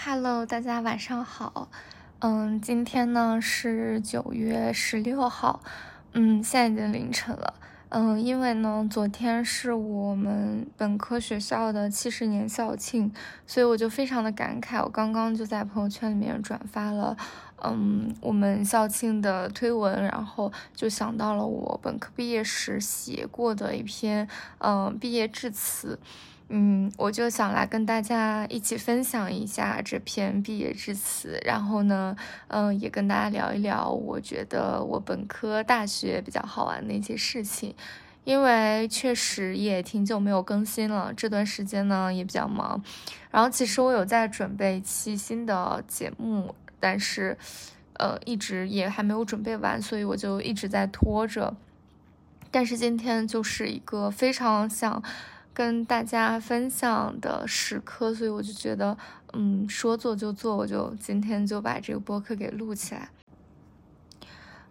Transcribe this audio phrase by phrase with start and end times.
[0.00, 1.68] Hello，大家晚上好。
[2.20, 5.60] 嗯，今天呢是九月十六号，
[6.12, 7.54] 嗯，现在已经凌晨了。
[7.88, 13.12] 嗯，因为呢昨天是我们本科学校的七十年校庆，
[13.44, 14.80] 所以我就非常的感慨。
[14.80, 17.16] 我刚刚就在朋友圈里面转发了，
[17.64, 24.28] 嗯，我们校庆的推文，然后就想到了我本科毕业时写过的一篇，
[24.58, 25.98] 嗯，毕业致辞。
[26.50, 37.74] 嗯，我就想来跟大家一起分享一下这篇毕业致辞，然后呢，嗯，也跟大家聊一聊，我觉得我本科大学比较好玩的一些事情，
[38.24, 42.82] 因为确实也挺久没有更新了，这段时间呢也比较忙，
[43.30, 47.36] 然后其实我有在准备一期新的节目，但是，
[47.98, 51.54] 呃，一直也还没有准备完，所以我就一直在拖着，
[52.50, 55.02] 但是今天就是一个非常想。
[55.58, 58.96] 跟大家分享的时刻，所以我就觉得，
[59.32, 63.08] 嗯，说做就做，我就今天就把这个播客给录起来。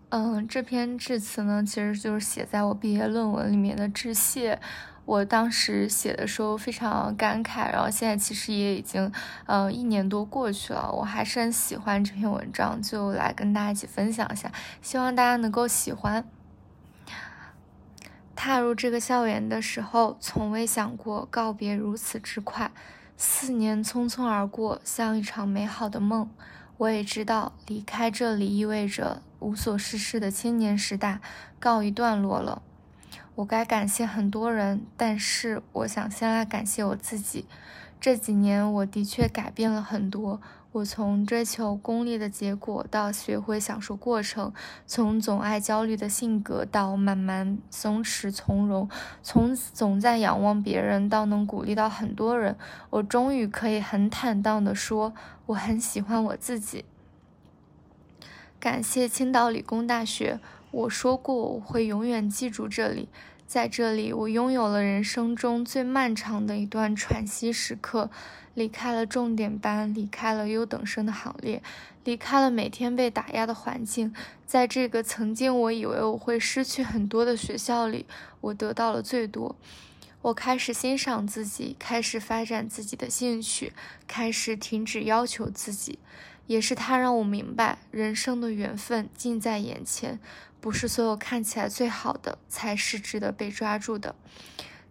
[0.07, 4.61] 嗯，这篇致辞呢，其实就是写在我毕业论文里面的致谢。
[5.03, 9.11] 我当时写的时候非常感慨，然后现在其实也已经，
[9.45, 14.49] 呃，一年多过去了，我还是很喜欢这篇文章，就来跟大家一起分享一下，
[14.81, 16.25] 希望大家能够喜欢。
[18.37, 22.71] 踏入这个校园的时候，从未想过告别如此之快。
[23.17, 26.29] 四年匆匆而过，像一场美好的梦。
[26.77, 31.19] 我也知道，离开这里意味着无所事事的青年时代
[31.59, 32.61] 告一段落了。
[33.33, 37.45] 我该感谢很多人，但是我想先来感谢我自己。
[37.99, 40.39] 这几年，我的确改变了很多。
[40.73, 44.53] 我从追求功利的结果到学会享受过程，
[44.85, 48.87] 从总爱焦虑的性格到慢慢松弛从容，
[49.23, 52.55] 从总在仰望别人到能鼓励到很多人，
[52.91, 55.13] 我终于可以很坦荡地说，
[55.47, 56.85] 我很喜欢我自己。
[58.59, 60.39] 感谢青岛理工大学，
[60.71, 63.07] 我说过我会永远记住这里。
[63.47, 68.09] 在这里，我拥有了人生中最漫长的一段喘息时刻，
[68.53, 71.63] 离开了重点班，离开了优等生的行列，
[72.03, 74.13] 离开了每天被打压的环境。
[74.45, 78.05] 在这个曾经我以为我会失去很多的学校里，
[78.41, 79.55] 我得到了最多。
[80.23, 83.71] 我开始欣赏自己，开始发展自己的兴趣，
[84.07, 85.99] 开始停止要求自己。
[86.47, 90.17] 也是他让我明白，人生的缘分近在眼前。
[90.59, 94.15] 不是所有看起来最好的才是值得被抓住的。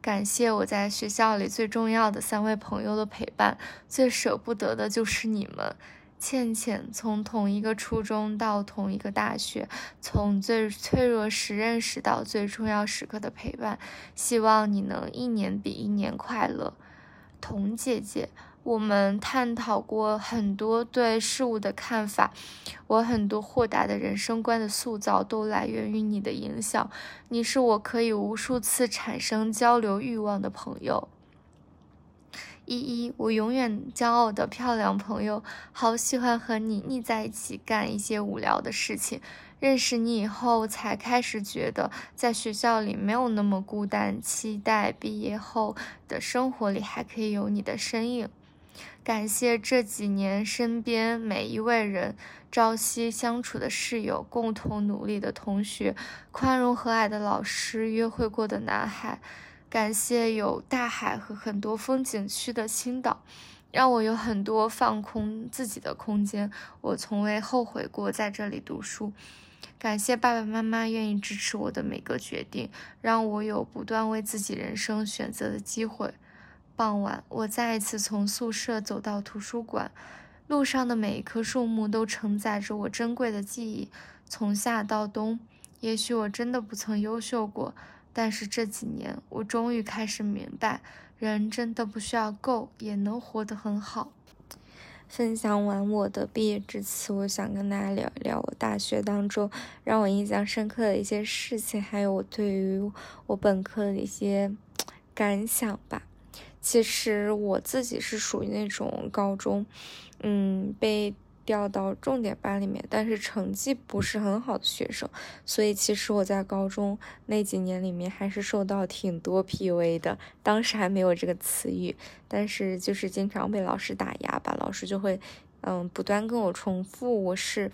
[0.00, 5.75] 感谢我在学校里最重要的三位朋友的陪伴，最舍不得的就是你们。
[6.19, 9.69] 倩倩从同一个初中到同一个大学，
[10.00, 13.78] 从最脆弱时认识到最重要时刻的陪伴，
[14.15, 16.72] 希望你能一年比一年快乐。
[17.41, 18.31] 童姐姐。
[18.66, 22.32] 我们探讨过很多对事物的看法，
[22.88, 26.91] 我很多豁达的人生观的塑造都来源于你的影响。
[27.28, 31.06] 你是我可以无数次产生交流欲望的朋友。
[32.65, 39.21] 依依，我永远骄傲的漂亮朋友，好喜欢和你腻在一起干一些无聊的事情。
[39.60, 45.77] 认识你以后，才开始觉得在学校里没有那么孤单，期待毕业后
[46.09, 48.28] 的生活里还可以有你的身影。
[49.04, 52.16] 感谢这几年身边每一位人，
[52.50, 55.94] 朝夕相处的室友，共同努力的同学，
[56.32, 59.20] 宽容和蔼的老师，约会过的男孩。
[59.69, 63.22] 感谢有大海和很多风景区的青岛，
[63.72, 66.50] 让我有很多放空自己的空间。
[66.81, 69.12] 我从未后悔过在这里读书。
[69.78, 72.70] 感谢爸爸妈妈愿意支持我的每个决定，
[73.03, 76.15] 让我有不断为自己人生选择的机会。
[76.76, 79.91] 傍晚，我再一次从宿舍走到图书馆，
[80.47, 83.88] 路上的每一棵树木都承载着我珍贵的记忆。
[84.28, 85.41] 从夏到冬，
[85.81, 87.75] 也许我真的不曾优秀过，
[88.12, 90.82] 但是这几年，我终于开始明白，
[91.19, 94.12] 人真的不需要够，也能活得很好。
[95.09, 99.51] 分享完我的毕业致辞，我想跟大家聊一聊我大学当中
[99.83, 102.92] 让我印象深刻的一些事情，还有我对于
[103.28, 104.53] 我本科的一些
[105.15, 106.03] 感想吧。
[106.60, 109.65] 其实我自己是属于那种高中，
[110.21, 115.09] 嗯，被调到重点班里面，但是成绩不是很好的学生，
[115.44, 120.18] 所以其实我在高中那几年里面还是受到挺多 PUA 的。
[120.42, 121.94] 当时还没有这个词语，
[122.27, 125.21] 但是就是经常被老师打压吧，老师就会，
[125.60, 127.71] 嗯，不断跟我重复我是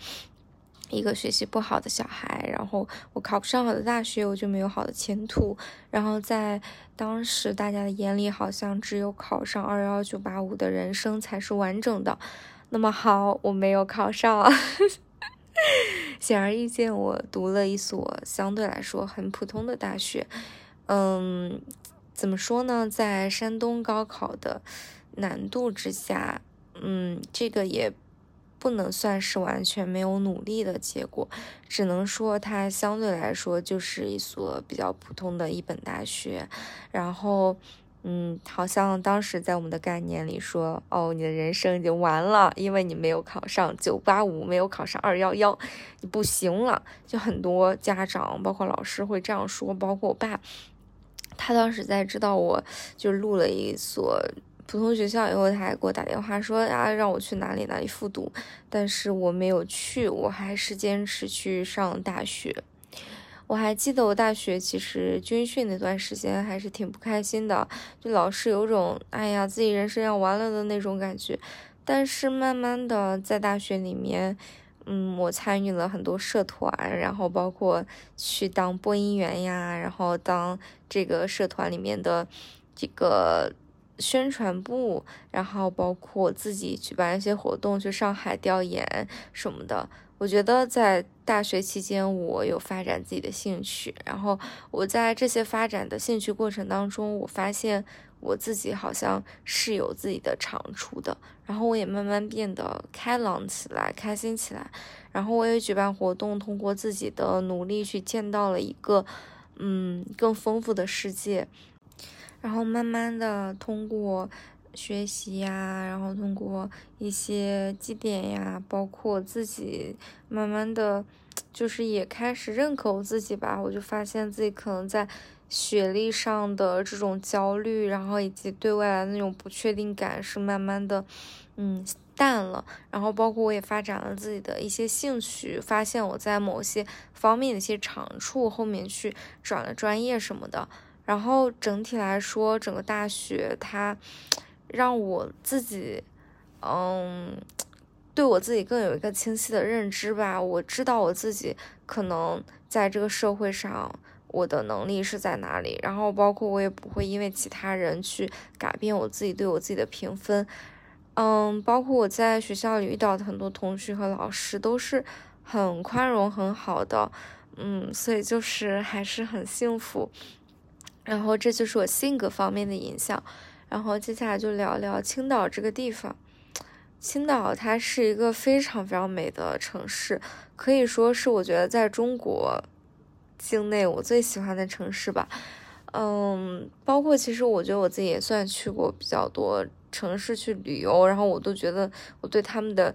[0.93, 5.57] 一个学习不好的小孩，然后我考不上好的大学，我就没有好的前途。
[5.91, 6.61] 然后在
[6.95, 12.19] 当时大家的眼里，好像只有考上二幺九八五的人生才是完整的。
[12.69, 14.53] 那么好，我没有考上，
[16.21, 20.27] 显而易见，我读了一所相对来说很普通的大学。
[20.87, 21.61] 嗯，
[22.13, 22.89] 怎么说呢？
[22.89, 24.61] 在山东高考的
[25.17, 26.43] 难度之下，
[26.75, 27.93] 嗯，这个也。
[28.63, 31.29] 不能算是完全没有努力的结果，
[31.69, 36.49] 只能说它相对来说就是一所比较普通的一本大学。
[36.93, 37.57] 然后，
[38.05, 45.59] 嗯，好像当时在我们的概念里说，哦，你的人生已经完了，因为你没有考上九八五，没有考上二幺幺，
[46.01, 46.81] 你不行了。
[47.05, 50.39] 就很多家长，包括老师会这样说，包括我爸，
[51.37, 52.63] 他当时在知道我
[52.97, 54.23] 就录了一所。
[54.73, 58.33] 普通学校以后，他还给我打电话说啊，让我去哪里哪里复读，
[58.71, 62.57] 但是我没有去，我还是坚持去上大学。
[63.49, 67.69] 我还记得我大学其实军训那段时间还是挺不开心的，
[68.01, 71.39] 就老是有种哎呀自己人生要完了的那种感觉。
[71.85, 74.39] 但是慢慢的在大学里面，
[74.87, 77.85] 嗯，我参与了很多社团，然后包括
[78.17, 80.59] 去当播音员呀，然后当
[80.89, 82.27] 这个社团里面的
[82.75, 83.53] 这个。
[84.03, 89.89] 宣传部，然后包括自己举办一些活动，去上海调研什么的。
[90.19, 94.39] 我觉得在大学期间，我有发展自己的兴趣，然后
[94.71, 97.85] 我在这些发展的兴趣过程当中，我发现
[98.21, 104.71] 我自己好像是有自己的长处的，然后我也慢慢变得开朗起来，开心起来。
[105.11, 109.05] 然后我也举办活动，通过自己的努力去见到了一个，
[109.57, 111.49] 嗯，更丰富的世界。
[112.43, 114.29] 然后慢慢的通过
[114.75, 119.97] 学习呀，然后通过一些绩点呀，包括自己
[120.29, 121.05] 慢慢的，
[121.53, 123.59] 就是也开始认可我自己吧。
[123.63, 125.07] 我就发现自己可能在
[125.49, 131.05] 学历上的这种焦虑，然后以及对未来的那种不确定感是慢慢的，
[131.57, 131.85] 嗯，
[132.17, 132.65] 淡了。
[132.91, 140.67] 然后包括我也发展了自己的一些兴趣，发现我在某些方面的一些长处，后面去转了专业什么的。
[141.05, 143.97] 然后整体来说，整个大学它
[144.69, 146.03] 让我自己，
[146.61, 147.37] 嗯，
[148.15, 150.41] 对我自己更有一个清晰的认知吧。
[150.41, 151.57] 我知道我自己
[151.87, 153.93] 可能在这个社会上，
[154.29, 155.79] 我的能力是在哪里。
[155.83, 160.47] 然后包括我也不会因为其他人去改变我自己对我自己的评分。
[161.15, 165.05] 嗯，包括我在学校里遇到的很多同学和老师都是
[165.43, 167.11] 很宽容、很好的。
[167.57, 170.11] 嗯，所以就是还是很幸福。
[171.05, 173.23] 然后这就是我性格方面的影响，
[173.69, 176.17] 然后接下来就聊聊青岛这个地方。
[177.01, 180.21] 青岛它是一个非常非常美的城市，
[180.55, 182.63] 可以说是我觉得在中国
[183.37, 185.29] 境内我最喜欢的城市吧。
[185.93, 191.91] 嗯，包括其实我觉得我自己也算去过比较多城市去旅游，然后我都觉得
[192.21, 192.95] 我对他们的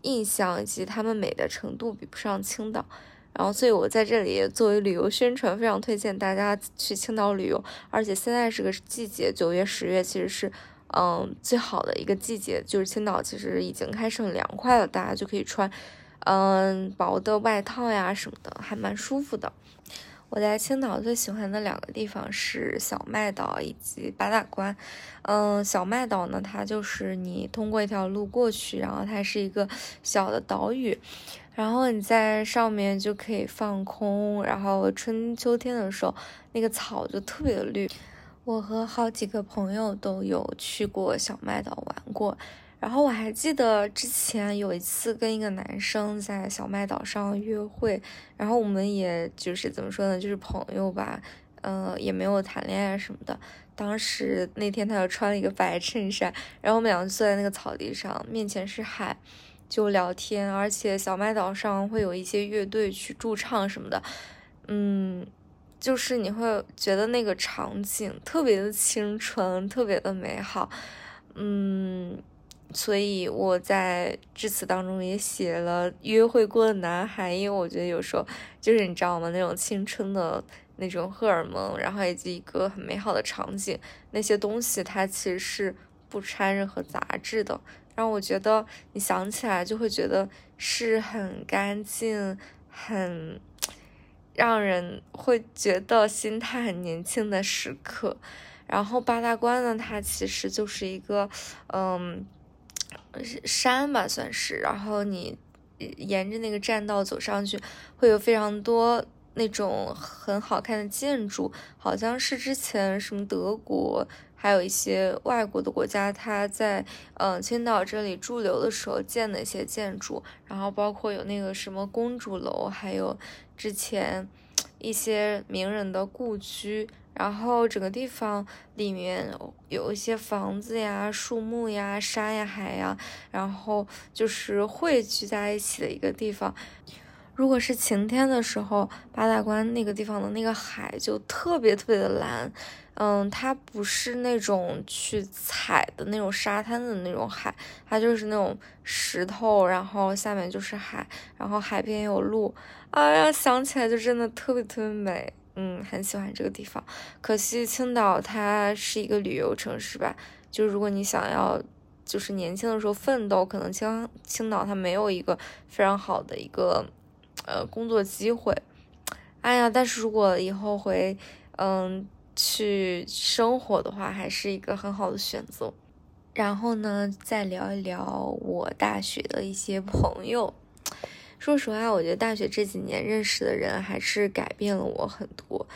[0.00, 2.84] 印象以及他们美的程度比不上青岛。
[3.34, 7.64] 然后，所以我在这里作为旅游宣传，非常推荐大家去青岛旅游。
[7.90, 10.52] 而且现在是个季节，九月、十月其实是，
[10.94, 12.62] 嗯，最好的一个季节。
[12.66, 15.70] 就是青岛其实已经开始很凉快了，大家就可以穿，
[16.26, 19.50] 嗯，薄的外套呀什么的，还蛮舒服的。
[20.34, 24.74] 我在青岛最喜欢的两个地方是小麦岛以及八大关。
[25.24, 29.68] 嗯，小麦岛呢，它就是你通过一条路过去，然后它是一个
[30.02, 30.98] 小的岛屿。
[31.54, 36.14] 然后你在上面就可以放空，然后春秋天的时候，
[36.52, 37.86] 那个草就特别绿。
[38.44, 42.38] 我和好几个朋友都有去过小麦岛玩过，
[42.82, 48.02] 然后我还记得之前有一次跟一个男生在小麦岛上约会，
[48.36, 51.22] 然后我们也就是怎么说呢，就是朋友吧，
[51.60, 53.38] 嗯，也没有谈恋爱什么的。
[53.76, 59.16] 当时那天他就穿了一个白衬衫，然后我们两个坐在那个草地上，面前是海。
[59.68, 64.02] 就聊天，而且小麦岛上会有一些乐队去驻唱什么的，
[64.68, 65.26] 嗯，
[65.80, 70.68] 就是你会觉得那个场景特别的青春，特别的美好，
[71.36, 72.22] 嗯，
[72.74, 78.26] 所以我在致辞当中也写了约会过的男孩，因为我觉得有时候
[78.60, 80.42] 就是你知道吗，那种青春的
[80.76, 83.78] 那种荷尔蒙，然后以及一个很美好的场景，
[84.10, 85.74] 那些东西它其实是
[86.08, 87.60] 不掺任何杂质的。
[87.94, 88.64] 让我觉得，
[88.94, 90.26] 你想起来就会觉得
[90.56, 92.38] 是很干净、
[92.70, 93.38] 很
[94.34, 98.16] 让人会觉得心态很年轻的时刻。
[98.66, 101.28] 然后八大关呢，它其实就是一个，
[101.66, 102.24] 嗯，
[103.44, 104.56] 山吧算是。
[104.56, 105.36] 然后你
[105.96, 107.58] 沿着那个栈道走上去，
[107.96, 116.84] 会有非常多那种很好看的建筑，好像是之前什么德国，还有一些外国的国家，他在
[117.14, 123.18] 嗯青岛这里驻留的时候建的一些建筑，然后包括有那个什么公主楼，还有
[123.56, 124.28] 之前
[124.82, 126.86] 一些名人的故居。
[127.14, 129.30] 然后整个地方里面
[129.68, 132.96] 有一些房子呀、树木呀、山呀、海呀，
[133.30, 136.54] 然后就是汇聚在一起的一个地方。
[137.34, 142.50] 如果是晴天的时候，八大关那个地方的那个海就特别特别的蓝，
[142.94, 147.54] 嗯，它不是那种去踩的那种沙滩的那种海，
[147.88, 151.06] 它就是那种石头，然后下面就是海，
[151.36, 152.54] 然后海边有路，
[152.90, 155.32] 哎呀，想起来就真的特别特别美。
[155.54, 156.82] 嗯，很喜欢这个地方。
[157.20, 160.16] 可惜青岛它是一个旅游城市吧？
[160.50, 161.60] 就是如果你想要，
[162.06, 166.86] 就是年轻的时候奋斗，可能青青岛它没有一个非常好的一个
[167.44, 168.54] 呃工作机会。
[169.42, 171.14] 哎呀，但是如果以后回
[171.58, 175.72] 嗯去生活的话，还是一个很好的选择。
[176.34, 180.54] 然后呢，再聊一聊我大学的一些朋友。
[181.38, 185.66] 说实话，我觉得大学这几年认识的人还是改变了我很多。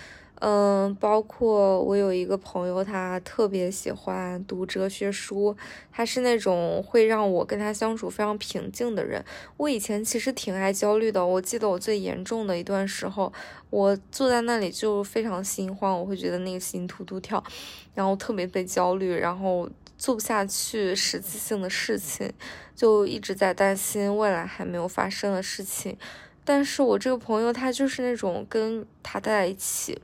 [0.40, 5.56] 嗯，包括我有一个朋友，他特别喜欢读哲学书，
[5.90, 9.24] 他是那种会让我跟他相处非常平静的人。
[9.56, 13.32] 我以前其实挺爱焦虑的，我记得我最严重的一段时候，
[13.70, 17.42] 我坐在那里就非常心慌，我会觉得那个心突突跳，
[17.94, 19.68] 然后特别被焦虑，然后。
[19.98, 22.30] 做不下去实际性的事情，
[22.74, 25.96] 就一直在担心未来还没有发生的事情。
[26.46, 30.00] 但是我这个朋友，他就是那种跟他在一起，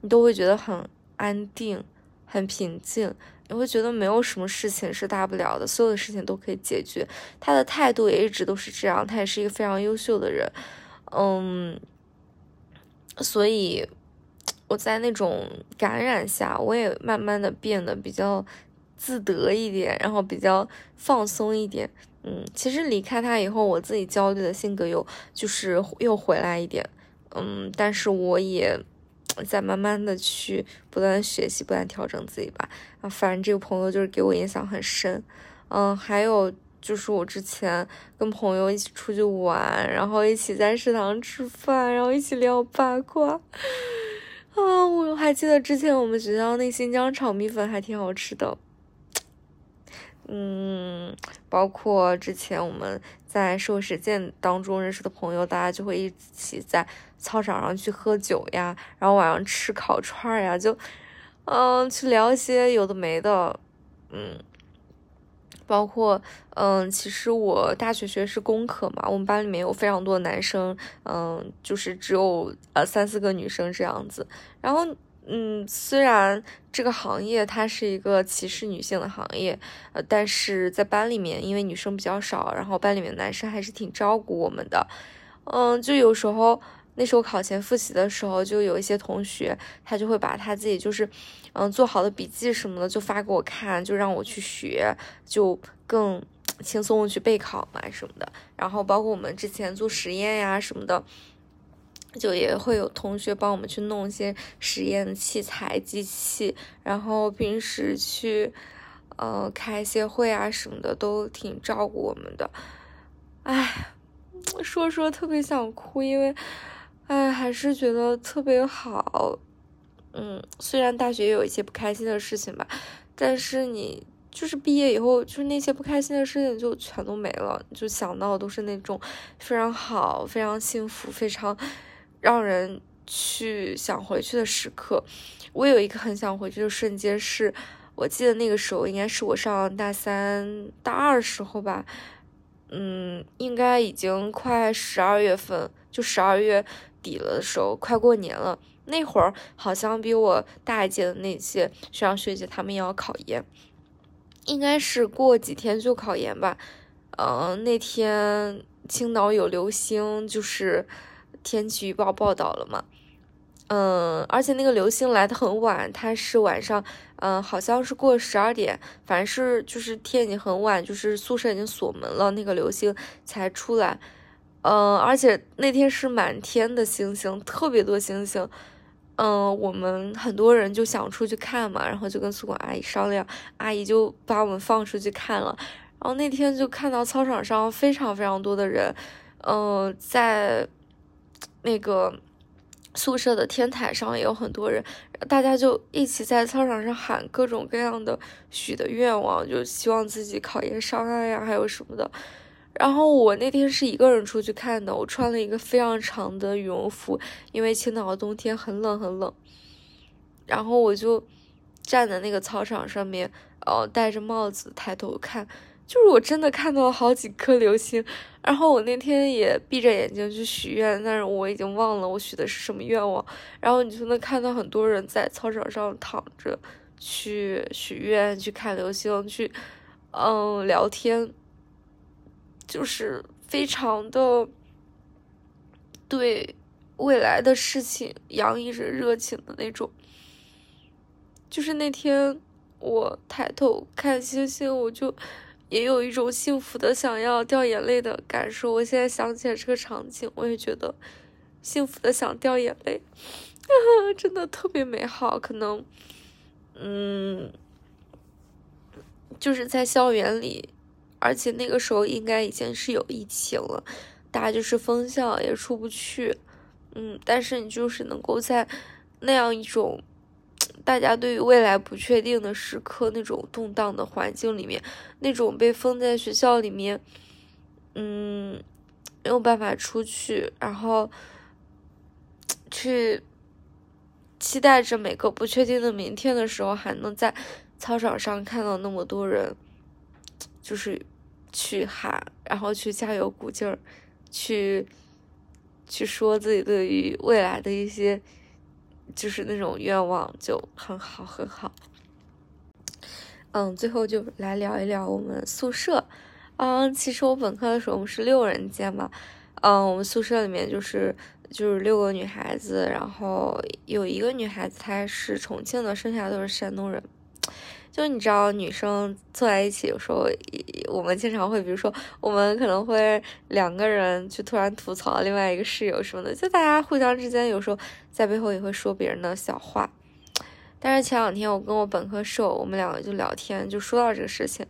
[0.00, 1.82] 你都会觉得很安定、
[2.24, 3.12] 很平静，
[3.48, 7.04] 你会觉得没有什么事情是大不了的，所有的事情都可以解决。
[7.40, 10.48] 他的态度也一直都是这样，他也是一个非常优秀的人。
[11.10, 11.80] 嗯，
[13.18, 13.84] 所以
[14.68, 18.46] 我在那种感染下，我也慢慢的变得比较。
[19.02, 21.90] 自得一点，然后比较放松一点，
[22.22, 25.04] 嗯，其实离开他以后，我自己焦虑的性格又
[25.34, 26.88] 就是又回来一点，
[27.34, 28.78] 嗯，但是我也
[29.44, 32.68] 在慢慢的去不断学习，不断调整自己吧。
[33.00, 35.20] 啊，反正这个朋友就是给我影响很深，
[35.66, 37.84] 嗯，还有就是我之前
[38.16, 43.40] 跟朋友一起出去玩，然后一起在食堂吃饭，然后一起聊八卦，
[44.54, 48.56] 啊，我还记得之前我们学校那新疆炒米粉还挺好吃的。
[50.34, 51.14] 嗯，
[51.50, 56.86] 包括之前我们在社会实践当中认识的朋友，大家就会一起在
[57.18, 60.74] 操场上去喝酒呀，然后晚上吃烤串呀，就，
[61.44, 63.60] 嗯，去聊一些有的没的，
[64.08, 64.42] 嗯，
[65.66, 66.22] 包括，
[66.54, 70.74] 嗯，其实我大学学的是工科嘛，我们班里面有非常多的男生，
[71.04, 74.26] 嗯，就是只有呃三四个女生这样子，
[74.62, 74.96] 然后。
[75.24, 79.58] 嗯，虽然这个行业它是一个歧视女性的行业，
[79.92, 84.86] 呃，但是在班里面，因为女生比较少，然后班里面男生还是挺照顾我们的。
[85.44, 86.60] 嗯，就有时候
[86.96, 91.08] 那时候考前复习的时候，就有一些同学他就会把他自己就是
[91.52, 94.92] 嗯做好的笔记什么的就发给我看，就让我去学，
[95.24, 96.20] 就更
[96.60, 98.32] 轻松的去备考嘛什么的。
[98.56, 101.04] 然后包括我们之前做实验呀什么的。
[102.18, 108.52] 就也会有同学帮我们去弄一些实验器材、机器，然后平时去，
[109.16, 112.50] 呃，开一些会啊什么的，都挺照顾我们的。
[113.44, 113.92] 哎，
[114.62, 116.34] 说说特别想哭，因为，
[117.06, 119.38] 哎，还是觉得特别好。
[120.12, 122.66] 嗯，虽然大学也有一些不开心的事情吧，
[123.16, 129.00] 但是你就是毕业以后，就是那些不开心的事情就全都没了，就想到都是那种
[129.38, 131.56] 非常好、非常幸福、非常。
[132.22, 135.02] 让人去想回去的时刻，
[135.52, 137.52] 我有一个很想回去的瞬间，是
[137.96, 141.84] 我记得那个时候应该是我上大三、大二时候吧，
[142.70, 146.64] 嗯，应该已经快十二月份，就十二月
[147.02, 148.56] 底了的时候，快过年了。
[148.84, 153.44] 那会儿好像比我大一届的那些学长学姐他们要考研，
[154.46, 156.56] 应该是过几天就考研吧。
[157.18, 160.86] 嗯，那天青岛有流星，就是。
[161.42, 162.84] 天气预报报道了嘛？
[163.68, 166.84] 嗯，而且那个流星来的很晚，它是晚上，
[167.16, 172.94] 嗯，好像是过十二点，反正是就是天已经很晚，就是宿舍已经锁门了，那个流星
[173.24, 173.98] 才出来。
[174.60, 178.46] 嗯，而且那天是满天的星星，特别多星星。
[179.16, 185.56] 嗯，我们很多人就想出去看嘛，然后就跟宿管阿姨商量，阿姨就把我们放出去看了。
[185.98, 188.94] 然后那天就看到操场上非常非常多的人。
[189.44, 190.68] 嗯，在
[191.62, 192.20] 那个
[192.94, 194.84] 宿舍的天台上也有很多人，
[195.28, 198.18] 大家就一起在操场上喊各种各样的
[198.50, 202.10] 许的愿望，就希望自己考研上岸呀，还有什么的。
[202.74, 207.20] 然后我那天是一个人出去看的，我穿了一个非常长的羽绒服，
[207.52, 209.32] 因为青岛的冬天很冷很冷。
[210.46, 211.22] 然后我就
[211.82, 213.30] 站在那个操场上面，
[213.66, 215.46] 呃，戴着帽子抬头看，
[215.92, 218.02] 就是我真的看到了好几颗流星。
[218.42, 223.22] 然后我那天也闭着眼睛去许愿，但是我已经忘了我许的是什么愿望。
[223.60, 226.58] 然后你就能看到很多人在操场上躺着
[226.98, 229.52] 去许愿、去看流星、去
[230.12, 231.30] 嗯聊天。
[232.66, 234.48] 就是非常的
[236.08, 236.54] 对
[236.96, 239.90] 未来的事情洋溢着热情的那种。
[241.50, 242.40] 就是那天
[242.78, 245.14] 我抬头看星星，我就
[245.72, 248.70] 也有一种幸福的想要掉眼泪的感受。
[248.70, 250.94] 我现在想起来这个场景，我也觉得
[251.62, 253.00] 幸福的想掉眼泪，
[254.18, 255.40] 真的特别美好。
[255.40, 255.82] 可能，
[256.74, 257.50] 嗯，
[259.40, 260.68] 就是在校园里。
[261.24, 263.84] 而且那个时候应该已经是有疫情了，
[264.32, 266.36] 大家就是封校也出不去，
[266.96, 268.66] 嗯，但是你就是能够在
[269.20, 270.02] 那样一种
[270.84, 274.82] 大家对于未来不确定的时刻，那种动荡的环境里面，
[275.20, 277.00] 那种被封在学校里面，
[277.94, 278.62] 嗯，
[279.22, 281.10] 没有办法出去，然后
[282.70, 283.22] 去
[284.38, 287.34] 期待着每个不确定的明天的时候，还能在
[287.78, 289.54] 操场上看到那么多人，
[290.60, 291.00] 就是。
[291.54, 293.78] 去喊，然后去加油鼓劲儿，
[294.30, 294.86] 去
[295.86, 298.18] 去说自己对于未来的一些，
[299.14, 301.72] 就是那种愿望，就很好很好。
[303.52, 306.04] 嗯，最后就来聊一聊我们宿舍。
[306.56, 309.10] 嗯，其实我本科的时候我们是六人间嘛。
[309.62, 311.14] 嗯，我们宿舍里面就是
[311.50, 317.02] 就是六个女孩子，然后有一个女孩子她是重庆的，剩下的都是山东人。
[317.92, 320.26] 就你知道，女生坐在一起，有时候
[320.90, 327.78] 我们经常会，比如说，我们可能会两个人去突然吐槽另外一个室友什么的，就大家互相之间有时候
[328.10, 329.88] 在背后也会说别人的小话。
[330.80, 334.64] 但是前两天我跟我本科室友，我们两个就聊天，就说到这个事情，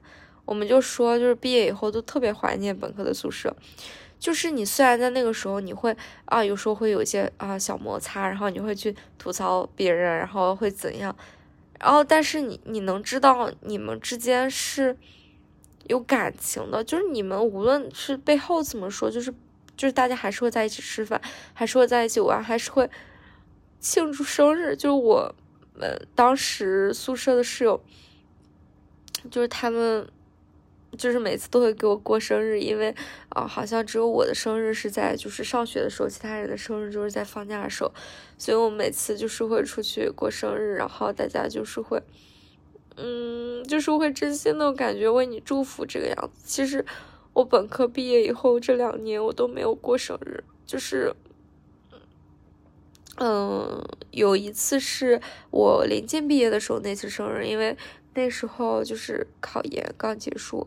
[0.44, 3.55] 我们就说，就是毕业以后都特别怀念本科的宿舍。
[4.18, 11.16] 就是你虽然在那个时候你会啊，有时候会有一些啊小摩擦，然后你会去吐槽别人，然后会怎样。
[11.83, 14.97] 然后，但是你你能知道你们之间是
[15.88, 19.31] 有感情的，就是你们无论是背后怎么说，就是
[19.77, 21.21] 就是大家还是会在一起吃饭，
[21.53, 22.88] 还是会在一起玩，还是会
[23.81, 24.77] 庆祝生日。
[24.77, 25.35] 就是我
[25.75, 27.83] 们当时宿舍的室友，
[29.31, 30.09] 就是他们。
[31.03, 32.95] 就是每次都会给我过生日，因为
[33.31, 37.93] 啊，好像只有我的生日是在就是上学的时候，其他人的生日就是在放假的时候，
[38.38, 42.01] 所以我每次就是会出去过生日，然后大家就是会，
[42.97, 46.45] 嗯，就是会真心的感觉为你祝福这个样子。
[46.45, 46.87] 其实
[47.33, 51.12] 我本科毕业以后这两年我都没有过生日，就是，
[53.17, 57.77] 嗯，有一次是我临近毕业的时候那次生日，因为。
[58.14, 60.66] 那时候就是考研刚结束，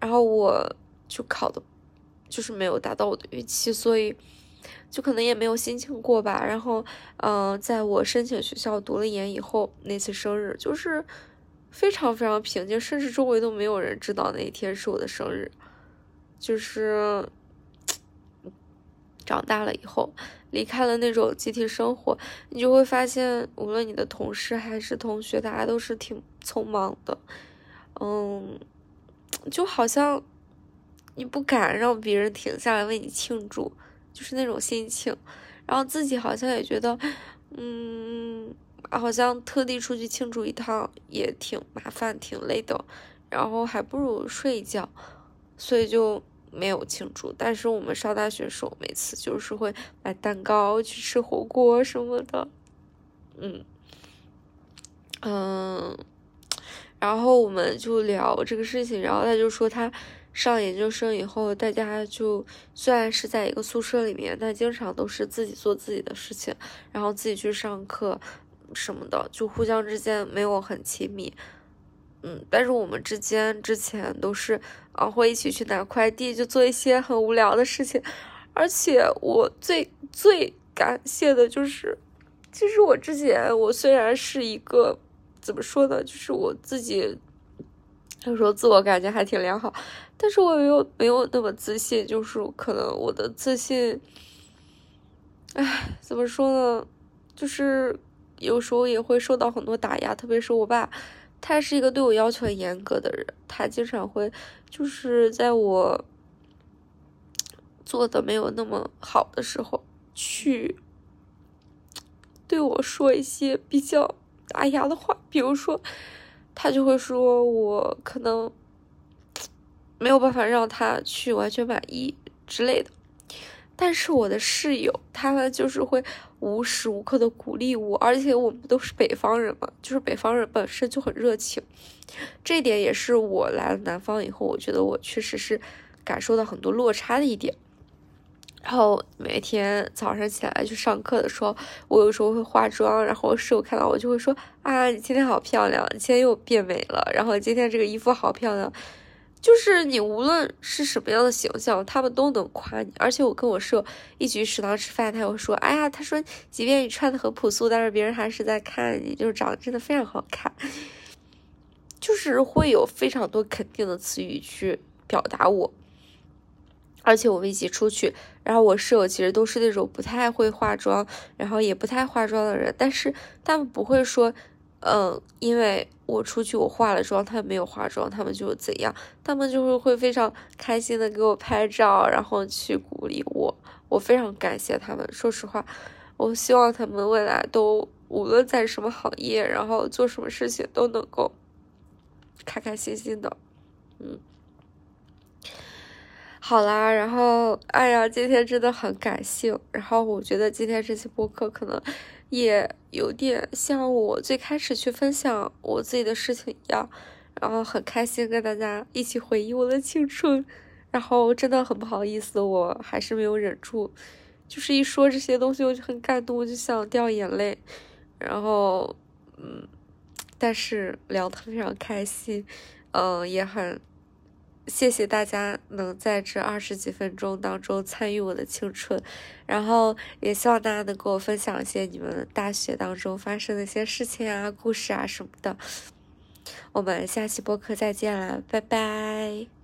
[0.00, 1.62] 然后我就考的，
[2.28, 4.14] 就是没有达到我的预期，所以
[4.90, 6.44] 就可能也没有心情过吧。
[6.44, 6.84] 然后，
[7.18, 11.04] 嗯，在我申请学校读了研以后，那次生日就是
[11.70, 15.50] 非常非常平静，甚至周围都没有人知道那一天是我的生日。
[16.40, 17.28] 就是
[19.28, 20.10] 长大了以后。
[20.50, 22.16] 离开了那种集体生活，
[22.48, 27.18] 你就会发现，无论你的同事还是同学，大家都是挺匆忙的，
[28.00, 28.58] 嗯，
[29.50, 30.22] 就好像
[31.16, 33.70] 你不敢让别人停下来为你庆祝，
[34.14, 35.14] 就是那种心情，
[35.66, 36.98] 然后自己好像也觉得，
[37.50, 38.54] 嗯，
[38.90, 42.82] 好像特地出去庆祝一趟也挺麻烦、挺累的，
[43.28, 44.88] 然后还不如睡一觉，
[45.58, 46.22] 所以就。
[46.52, 52.48] 没有庆祝，但是我们上大学时候，每次就是会买蛋糕去吃火锅什么的，
[53.38, 53.64] 嗯
[55.22, 55.98] 嗯，
[56.98, 59.90] 然后我们就聊这个事情，然后他就说他
[60.32, 66.54] 上研究生以后，大家就虽然是在一个宿舍里面，但经常都是自己做自己的事情，
[66.92, 68.20] 然后自己去上课
[68.74, 71.32] 什么的，就互相之间没有很亲密。
[72.22, 74.60] 嗯，但是我们之间之前都是
[74.92, 78.02] 啊，会一起去拿快递，就做一些很无聊的事情。
[78.52, 81.96] 而且我最最感谢的就是，
[82.50, 84.98] 其实我之前我虽然是一个
[85.40, 87.16] 怎么说呢，就是我自己
[88.24, 89.72] 有时候自我感觉还挺良好，
[90.16, 94.00] 但是我又没有那么自信，就是可能我的自信，
[95.54, 96.86] 唉，怎么说呢？
[97.36, 97.96] 就是
[98.40, 100.90] 有时候也会受到很多打压，特别是我爸，
[101.40, 104.32] 他是一个对我要求很严格的人，他经常会
[104.68, 106.04] 就是在我
[107.84, 109.82] 做的没有那么好的时候，
[110.14, 110.76] 去
[112.46, 114.14] 对我说一些比较
[114.48, 115.80] 打压的话，比如说。
[116.60, 118.50] 他就会说，我可能
[119.96, 122.16] 没有办法让他去完全满意
[122.48, 122.90] 之类的。
[123.80, 126.02] 但是我的室友，他们就是会
[126.40, 131.62] 无时无刻的鼓励我，而且我们都是北方人嘛，就是北方人本身就很热情，
[132.42, 135.60] 这点也是我来了南方以后，我觉得我确实是
[136.04, 137.54] 感受到很多落差的一点。
[138.60, 148.70] 然后每天早上起来去上课的时候，我有时候会化妆，然后室友看到我就会说：“啊，你今天好漂亮，你今天又变美了。”然后今天这个衣服好漂亮，
[149.48, 152.92] 就是你无论是什么样的形象，他们都能夸你。
[152.98, 153.82] 而且我跟我室友
[154.18, 160.52] 一起去食堂吃饭，他又说：“哎呀，他说即便你穿的很朴素，但是别人还是在看你，就是长得真的非常好看。”
[161.98, 165.72] 就是会有非常多肯定的词语去表达我。
[167.02, 171.06] 而且我们一起出去，然后我室友其实都是那种不太会化妆，
[171.38, 174.34] 然后也不太化妆的人，但是他们不会说，
[174.80, 183.54] 嗯，因为我出去我化了妆，他们没有化妆，他们就怎样，他们就是会非常开心的给我拍照，然后去鼓励我，
[183.88, 185.04] 我非常感谢他们。
[185.12, 185.64] 说实话，
[186.16, 191.32] 我希望他们未来都无论在什么行业，然后做什么事情都能够
[192.44, 193.36] 开开心心的，
[193.98, 194.18] 嗯。
[196.48, 199.60] 好啦，然后，哎呀，今天真的很感性。
[199.70, 201.78] 然后我觉得今天这期播客可能
[202.30, 206.88] 也有点像我最开始去分享我自己的事情一样，
[207.38, 210.42] 然后很开心跟大家一起回忆我的青春。
[210.90, 213.92] 然后真的很不好意思，我还是没有忍住，
[214.48, 217.58] 就是一说这些东西我就很感动，我就想掉眼泪。
[218.18, 218.96] 然后，
[219.36, 219.68] 嗯，
[220.38, 222.46] 但是聊得非常开心，
[222.92, 223.78] 嗯，也很。
[224.68, 229.02] 谢谢大家能在这二十几分钟当中参与我的青春，
[229.46, 235.56] 然后也希望大家能跟我分享一些你们大学当中发生的一些事情啊、故事啊什么的。
[236.72, 239.57] 我们下期播客再见啦，拜拜。